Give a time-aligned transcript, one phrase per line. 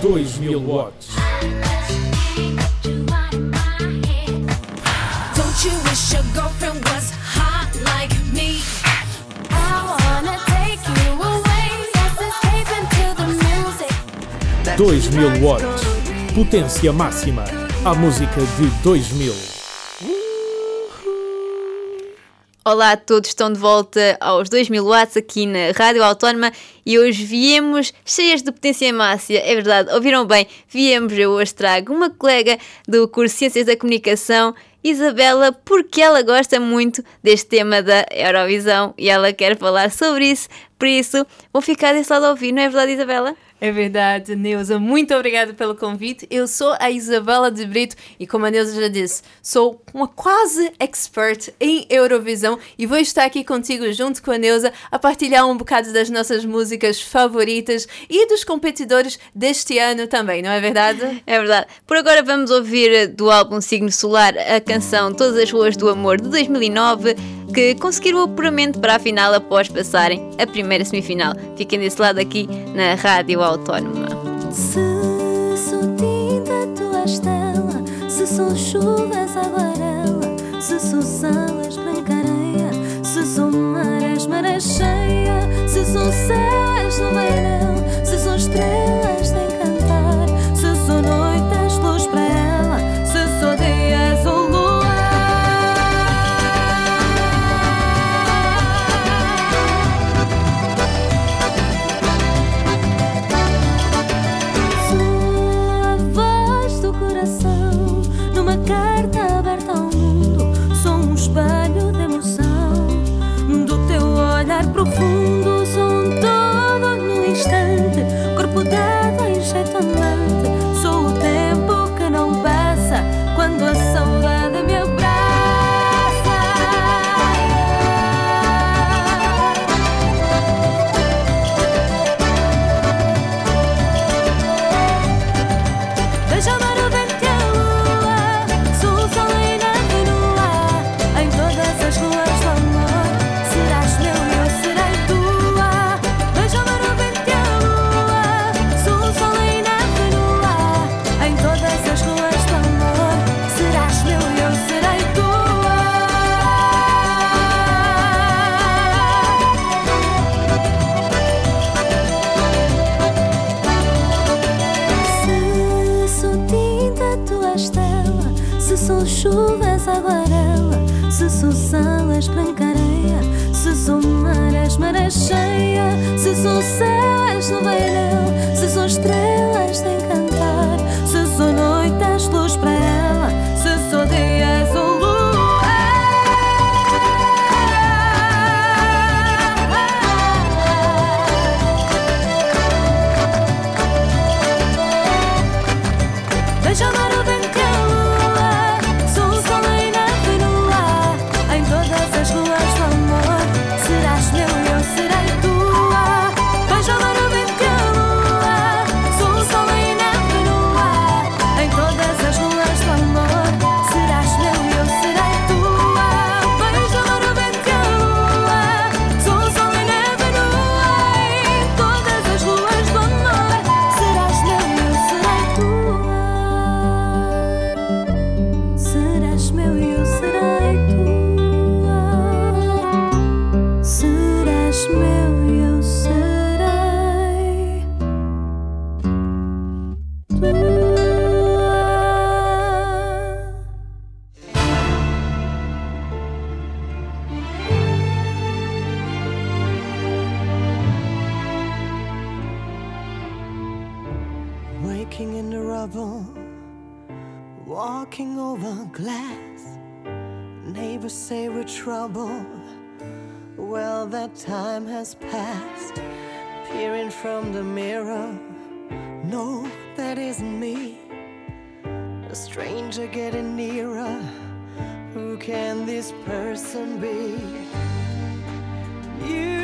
[0.00, 1.14] 2000 watts.
[5.36, 8.62] Don't you wish your girlfriend was hot like me?
[9.50, 11.68] I wanna take you away.
[11.94, 13.92] Let's escape into the music.
[14.78, 15.84] 2000 watts.
[16.34, 17.44] Potência máxima.
[17.84, 19.59] A música de 2000.
[22.72, 26.52] Olá a todos, estão de volta aos 2000 watts aqui na Rádio Autónoma
[26.86, 31.92] e hoje viemos cheias de potência máxima, é verdade, ouviram bem, viemos, eu hoje trago
[31.92, 32.56] uma colega
[32.86, 39.10] do curso Ciências da Comunicação, Isabela, porque ela gosta muito deste tema da Eurovisão e
[39.10, 42.68] ela quer falar sobre isso, por isso vou ficar desse lado a ouvir, não é
[42.68, 43.34] verdade Isabela?
[43.60, 44.78] É verdade, Neuza.
[44.78, 46.26] Muito obrigada pelo convite.
[46.30, 50.72] Eu sou a Isabela de Brito e, como a Neuza já disse, sou uma quase
[50.78, 55.56] expert em Eurovisão e vou estar aqui contigo junto com a Neuza a partilhar um
[55.56, 61.22] bocado das nossas músicas favoritas e dos competidores deste ano também, não é verdade?
[61.26, 61.66] É verdade.
[61.86, 66.18] Por agora vamos ouvir do álbum Signo Solar a canção Todas as Ruas do Amor
[66.18, 67.14] de 2009,
[67.50, 71.34] que conseguiram o apuramento para a final após passarem a primeira semifinal.
[71.56, 74.08] Fiquem desse lado aqui na Rádio Autónoma.
[74.50, 74.80] Se
[75.56, 78.08] sou tinta, tu és tela.
[78.08, 80.60] Se sou chuva, és aguarela.
[80.60, 82.00] Se sou sal, és branca.
[83.02, 85.40] Se sou mar, és maré cheia.
[85.66, 88.04] Se sou céu, és no verão.
[88.04, 88.89] Se sou estrela,
[171.30, 173.20] sou sal, és branca areia.
[173.54, 175.90] Se sou mar, és maré cheia.
[176.18, 178.19] Se sou céu, és no
[264.70, 266.00] time has passed.
[266.70, 268.38] Peering from the mirror,
[269.24, 270.96] no, that isn't me.
[272.30, 274.22] A stranger getting nearer.
[275.12, 277.36] Who can this person be?
[279.32, 279.59] You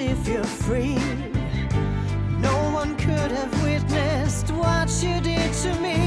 [0.00, 0.94] if you're free.
[2.40, 5.97] No one could have witnessed what you did to me.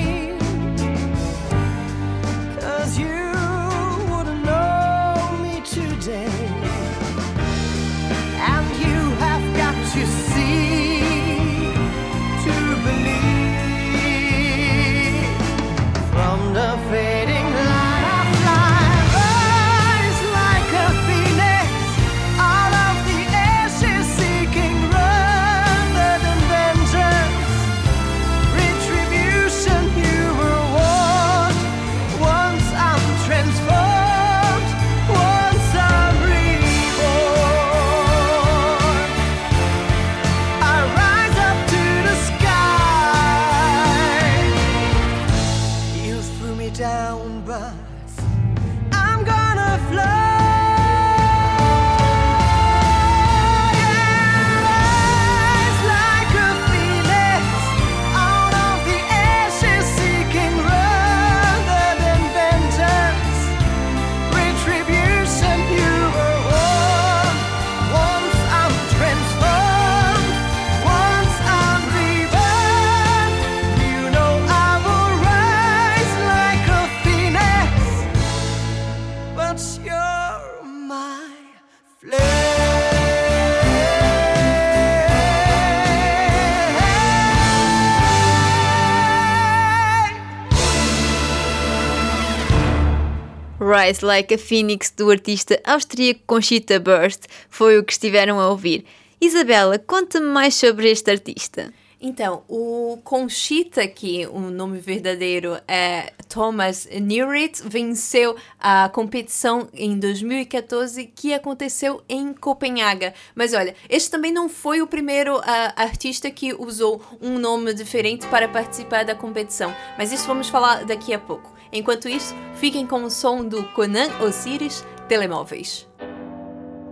[93.92, 98.86] Rise Like a Phoenix do artista austríaco Conchita Burst foi o que estiveram a ouvir.
[99.20, 101.74] Isabela, conta-me mais sobre este artista.
[102.00, 111.12] Então, o Conchita, que o nome verdadeiro é Thomas Neuritt, venceu a competição em 2014
[111.14, 113.14] que aconteceu em Copenhaga.
[113.36, 118.26] Mas olha, este também não foi o primeiro ah, artista que usou um nome diferente
[118.28, 119.76] para participar da competição.
[119.98, 121.61] Mas isso vamos falar daqui a pouco.
[121.74, 125.88] Enquanto isso, fiquem com o som do Conan Osiris Telemóveis.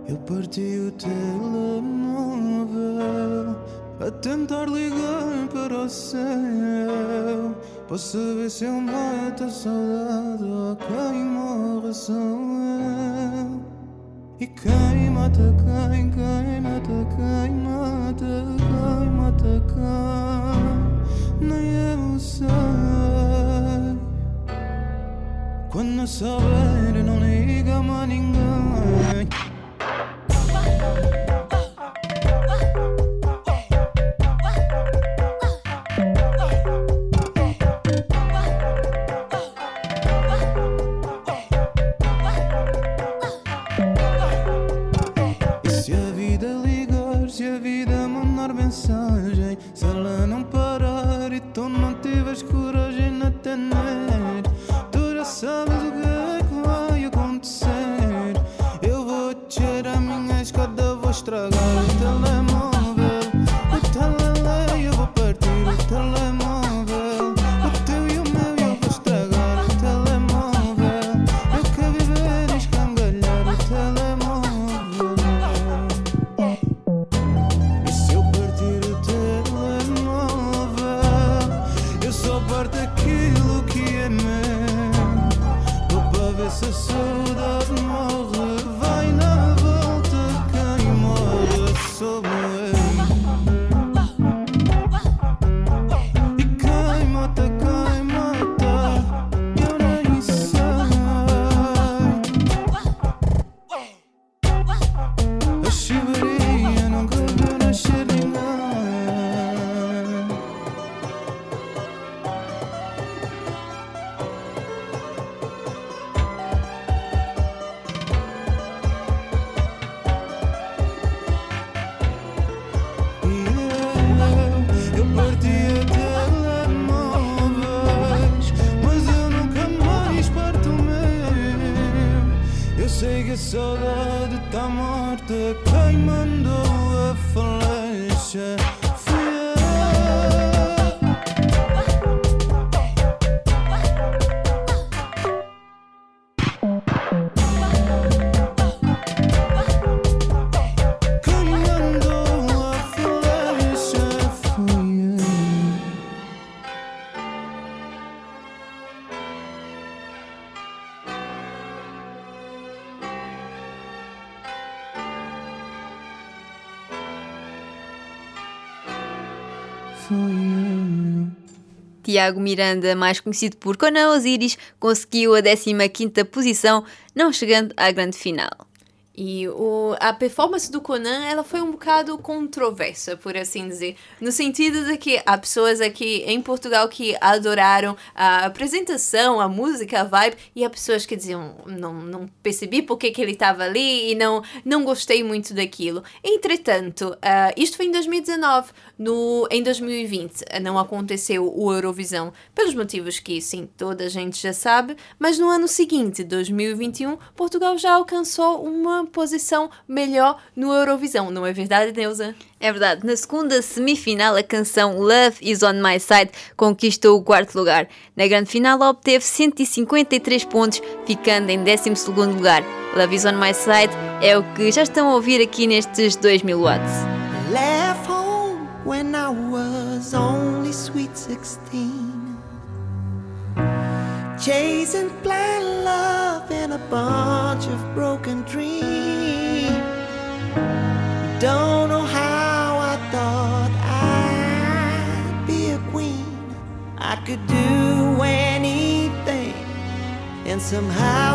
[0.08, 2.30] Eu parti o telemóvel
[4.00, 7.54] a tentar ligar para o céu
[7.86, 13.60] para saber se eu mato a saudade ou quem morre sou eu.
[14.40, 15.54] E quem mata
[15.92, 23.19] quem, quem mata quem mata quem mata quem, nem eu sei.
[25.70, 28.69] quando sover non nega ma ninguém
[133.00, 133.00] meu.
[133.00, 134.68] Eu sei que a saudade tá
[172.10, 178.18] Tiago Miranda, mais conhecido por Conan Osiris, conseguiu a 15ª posição, não chegando à grande
[178.18, 178.69] final.
[179.22, 183.94] E o, a performance do Conan, ela foi um bocado controversa, por assim dizer.
[184.18, 190.00] No sentido de que há pessoas aqui em Portugal que adoraram a apresentação, a música,
[190.00, 194.10] a vibe, e há pessoas que diziam, não, não percebi porque que ele estava ali
[194.10, 196.02] e não, não gostei muito daquilo.
[196.24, 198.72] Entretanto, ah, isto foi em 2019.
[198.98, 204.54] No, em 2020 não aconteceu o Eurovisão, pelos motivos que, sim, toda a gente já
[204.54, 211.44] sabe, mas no ano seguinte, 2021, Portugal já alcançou uma posição melhor no Eurovisão, não
[211.44, 212.34] é verdade, Neuza?
[212.58, 217.54] É verdade, na segunda semifinal a canção Love Is On My Side conquistou o quarto
[217.58, 217.88] lugar.
[218.16, 222.62] Na grande final obteve 153 pontos, ficando em 12º lugar.
[222.96, 226.60] Love Is On My Side é o que já estão a ouvir aqui nestes 2000
[226.60, 226.92] watts.
[227.50, 232.10] Left home when I was only sweet 16.
[234.40, 238.79] Chasing blind love in a bunch of broken dreams.
[250.70, 251.29] Somehow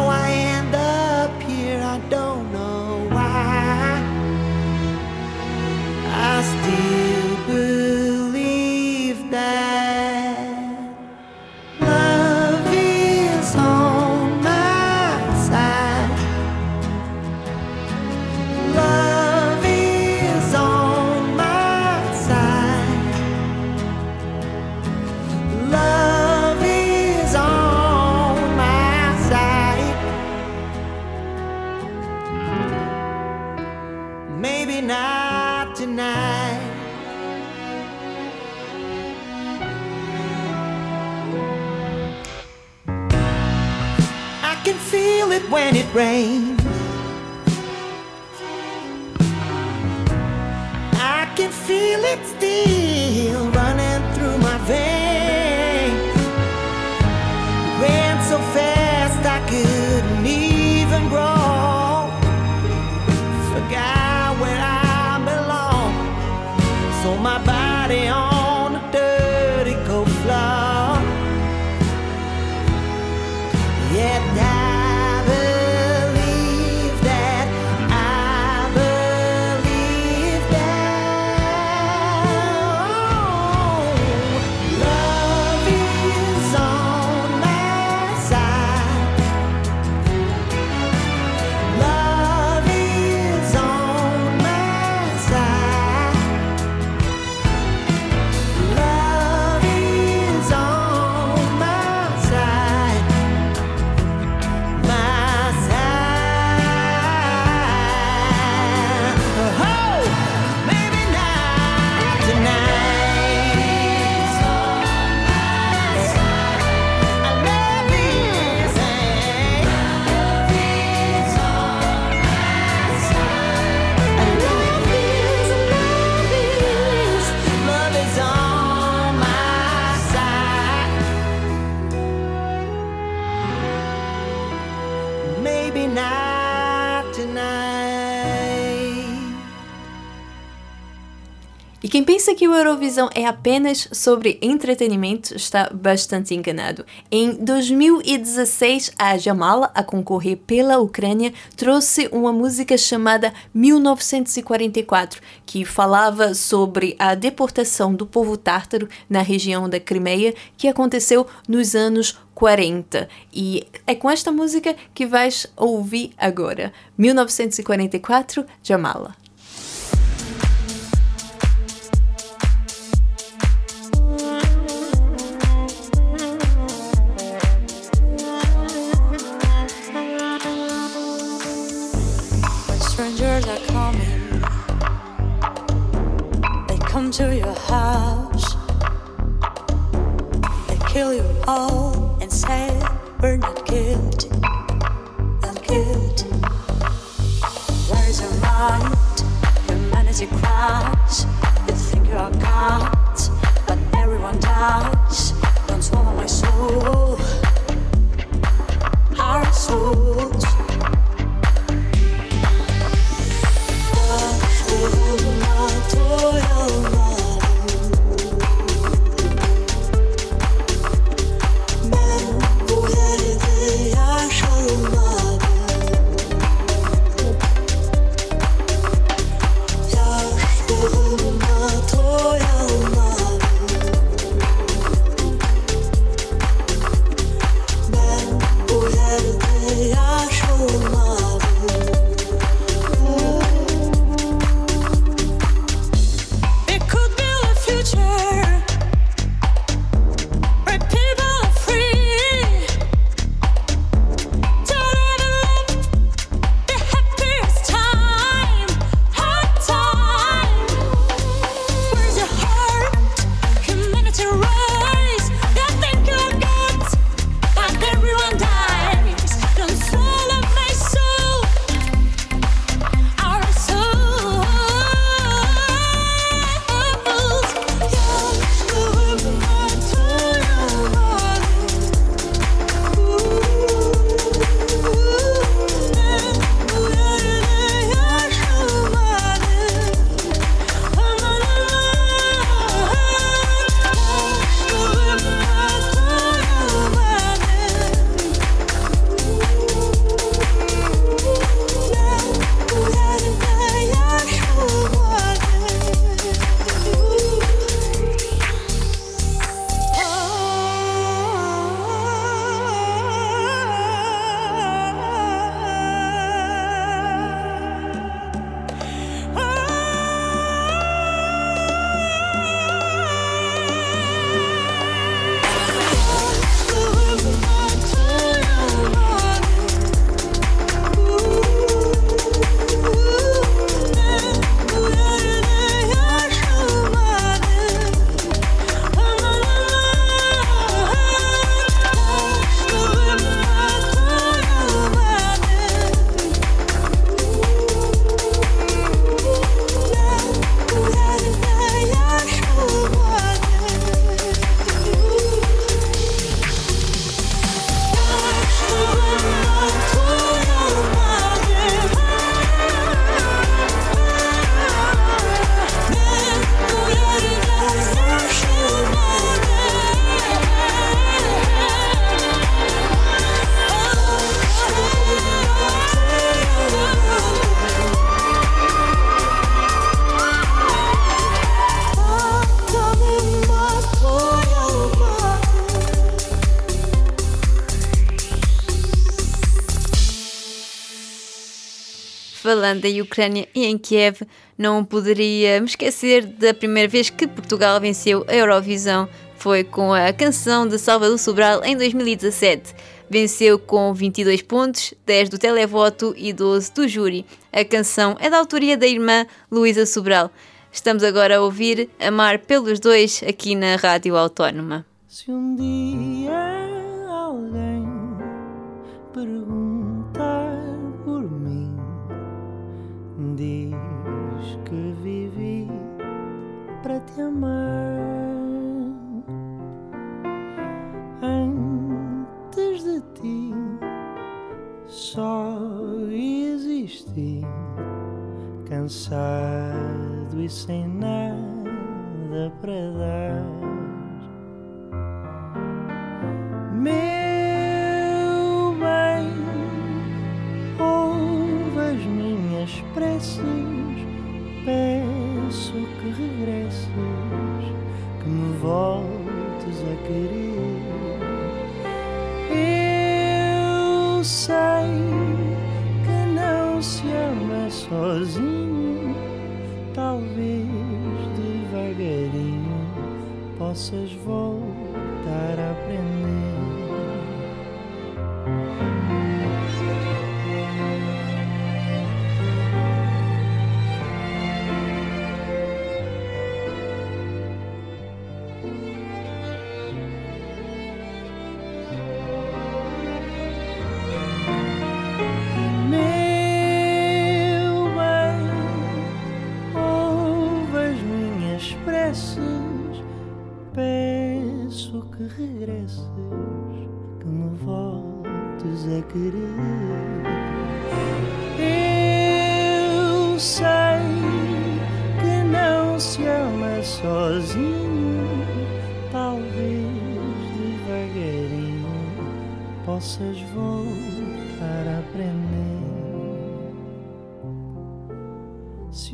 [44.92, 46.62] feel it when it rains.
[50.94, 53.55] I can feel it still
[142.36, 146.86] que o Eurovisão é apenas sobre entretenimento está bastante enganado.
[147.10, 156.34] Em 2016, a Jamala, a concorrer pela Ucrânia, trouxe uma música chamada 1944, que falava
[156.34, 163.08] sobre a deportação do povo tártaro na região da Crimeia, que aconteceu nos anos 40.
[163.34, 166.74] E é com esta música que vais ouvir agora.
[166.98, 169.25] 1944, Jamala.
[200.16, 201.35] To you cross.
[392.66, 394.24] Falando em Ucrânia e em Kiev,
[394.58, 399.08] não poderia me esquecer da primeira vez que Portugal venceu a Eurovisão.
[399.38, 402.74] Foi com a canção de Salvador Sobral em 2017.
[403.08, 407.24] Venceu com 22 pontos, 10 do televoto e 12 do júri.
[407.54, 410.32] A canção é da autoria da irmã Luísa Sobral.
[410.72, 414.84] Estamos agora a ouvir Amar pelos Dois aqui na Rádio Autónoma.
[415.08, 416.55] Se um dia
[470.26, 470.66] talvez
[471.38, 472.88] devagarinho
[473.58, 476.55] possas voltar a aprender.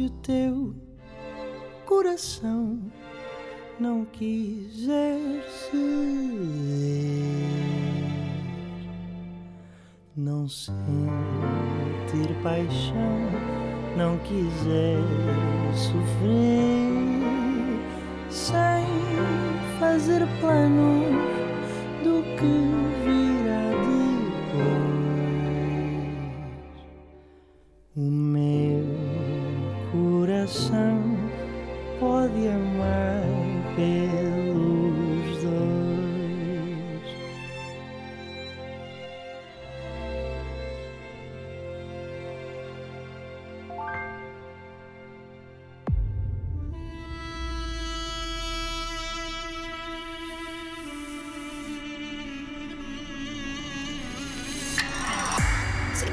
[0.02, 0.74] Se o teu
[1.86, 2.80] coração
[3.80, 5.78] não quiser ceder,
[10.18, 10.76] não sentir
[12.42, 13.20] paixão,
[13.96, 14.98] não quiser
[15.76, 16.88] sofrer,
[18.32, 18.88] sem
[19.80, 21.14] fazer planos
[22.04, 22.81] do que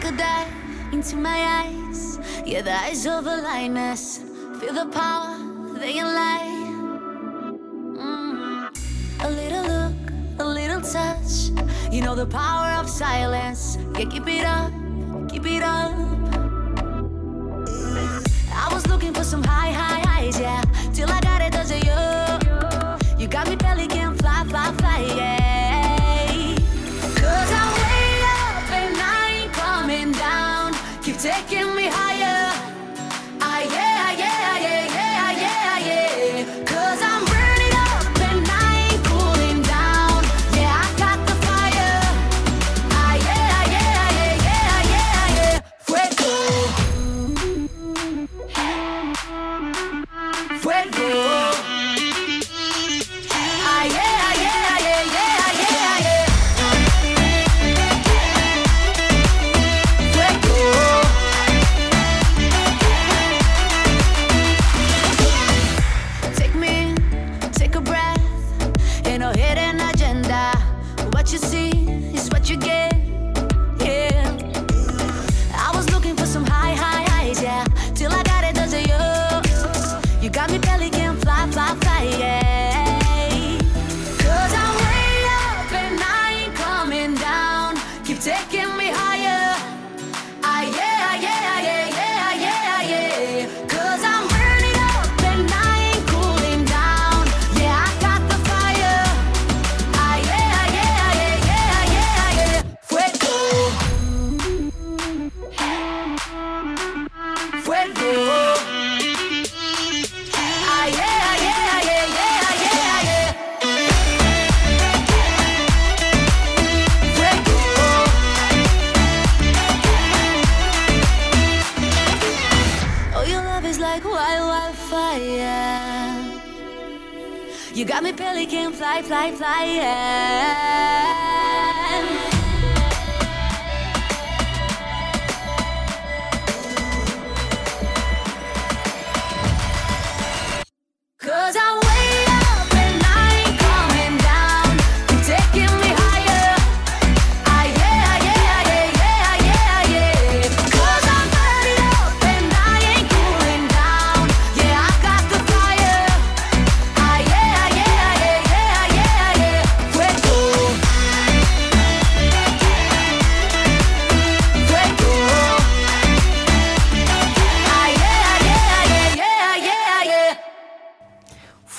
[0.08, 0.46] A
[0.90, 2.18] into my eyes.
[2.46, 4.20] Yeah, the eyes of a lioness.
[4.58, 5.36] Feel the power,
[5.78, 6.48] they can lie.
[7.94, 8.70] Mm.
[9.20, 11.50] A little look, a little touch.
[11.92, 13.76] You know the power of silence.
[13.98, 14.72] Yeah, keep it up,
[15.28, 15.92] keep it up.
[18.50, 20.67] I was looking for some high, high highs, yeah.
[129.08, 130.47] Fly, fly, flying.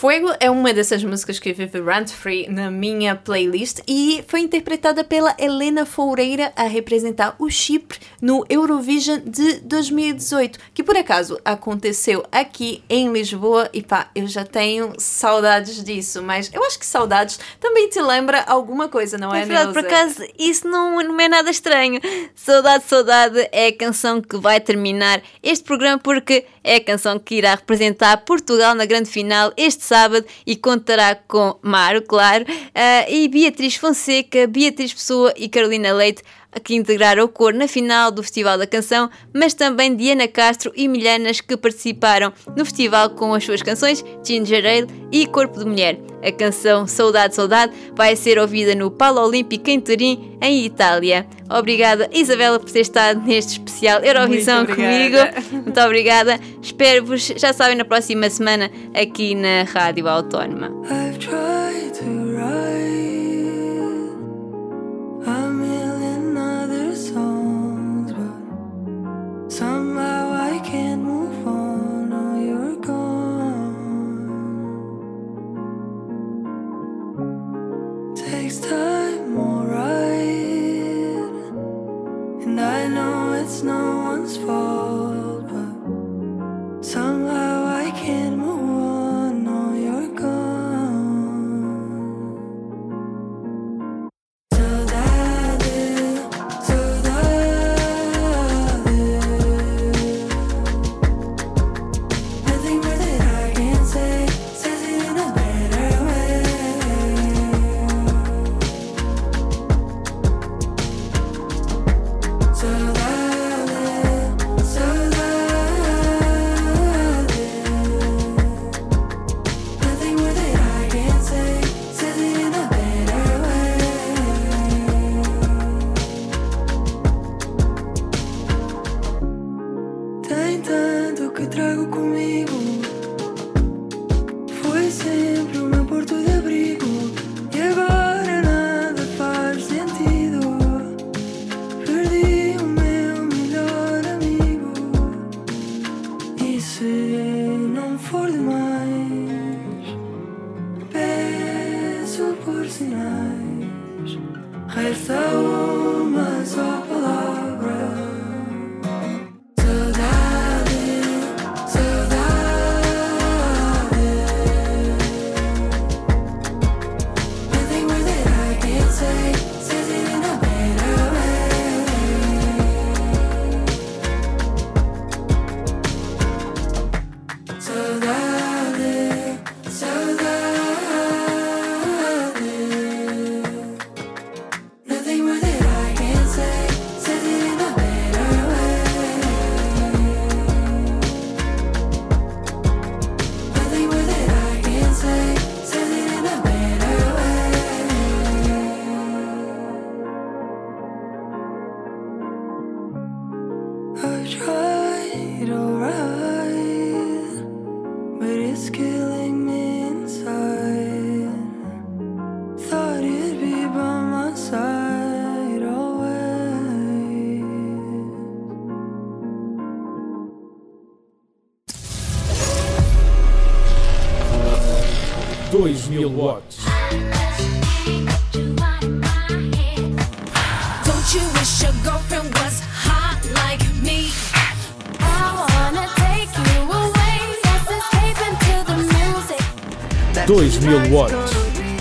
[0.10, 5.04] Fuego é uma dessas músicas que vive rant free na minha playlist e foi interpretada
[5.04, 12.26] pela Helena Foureira a representar o Chipre no Eurovision de 2018, que por acaso aconteceu
[12.32, 17.40] aqui em Lisboa e pá, eu já tenho saudades disso, mas eu acho que saudades
[17.60, 19.96] também te lembra alguma coisa, não é, É verdade, por Neuza?
[19.96, 22.02] acaso, isso não, não é nada estranho.
[22.34, 27.34] Saudade, Saudade é a canção que vai terminar este programa porque é a canção que
[27.34, 33.28] irá representar Portugal na grande final este sábado e contará com Maro, claro, ah, e
[33.28, 36.22] Beatriz Fonseca, Beatriz Pessoa e Carolina Leite
[36.64, 40.88] que integraram o coro na final do Festival da Canção, mas também Diana Castro e
[40.88, 46.00] Milhanas que participaram no festival com as suas canções Ginger Ale e Corpo de Mulher.
[46.24, 51.26] A canção Saudade, Saudade vai ser ouvida no Palo Olímpico em Turim, em Itália.
[51.50, 55.18] Obrigada, Isabela, por ter estado neste especial Eurovisão Muito comigo.
[55.52, 56.40] Muito obrigada.
[56.62, 60.70] Espero-vos, já sabem, na próxima semana aqui na Rádio Autónoma.
[60.90, 61.50] I've tried
[83.52, 87.59] it's no one's fault, but somehow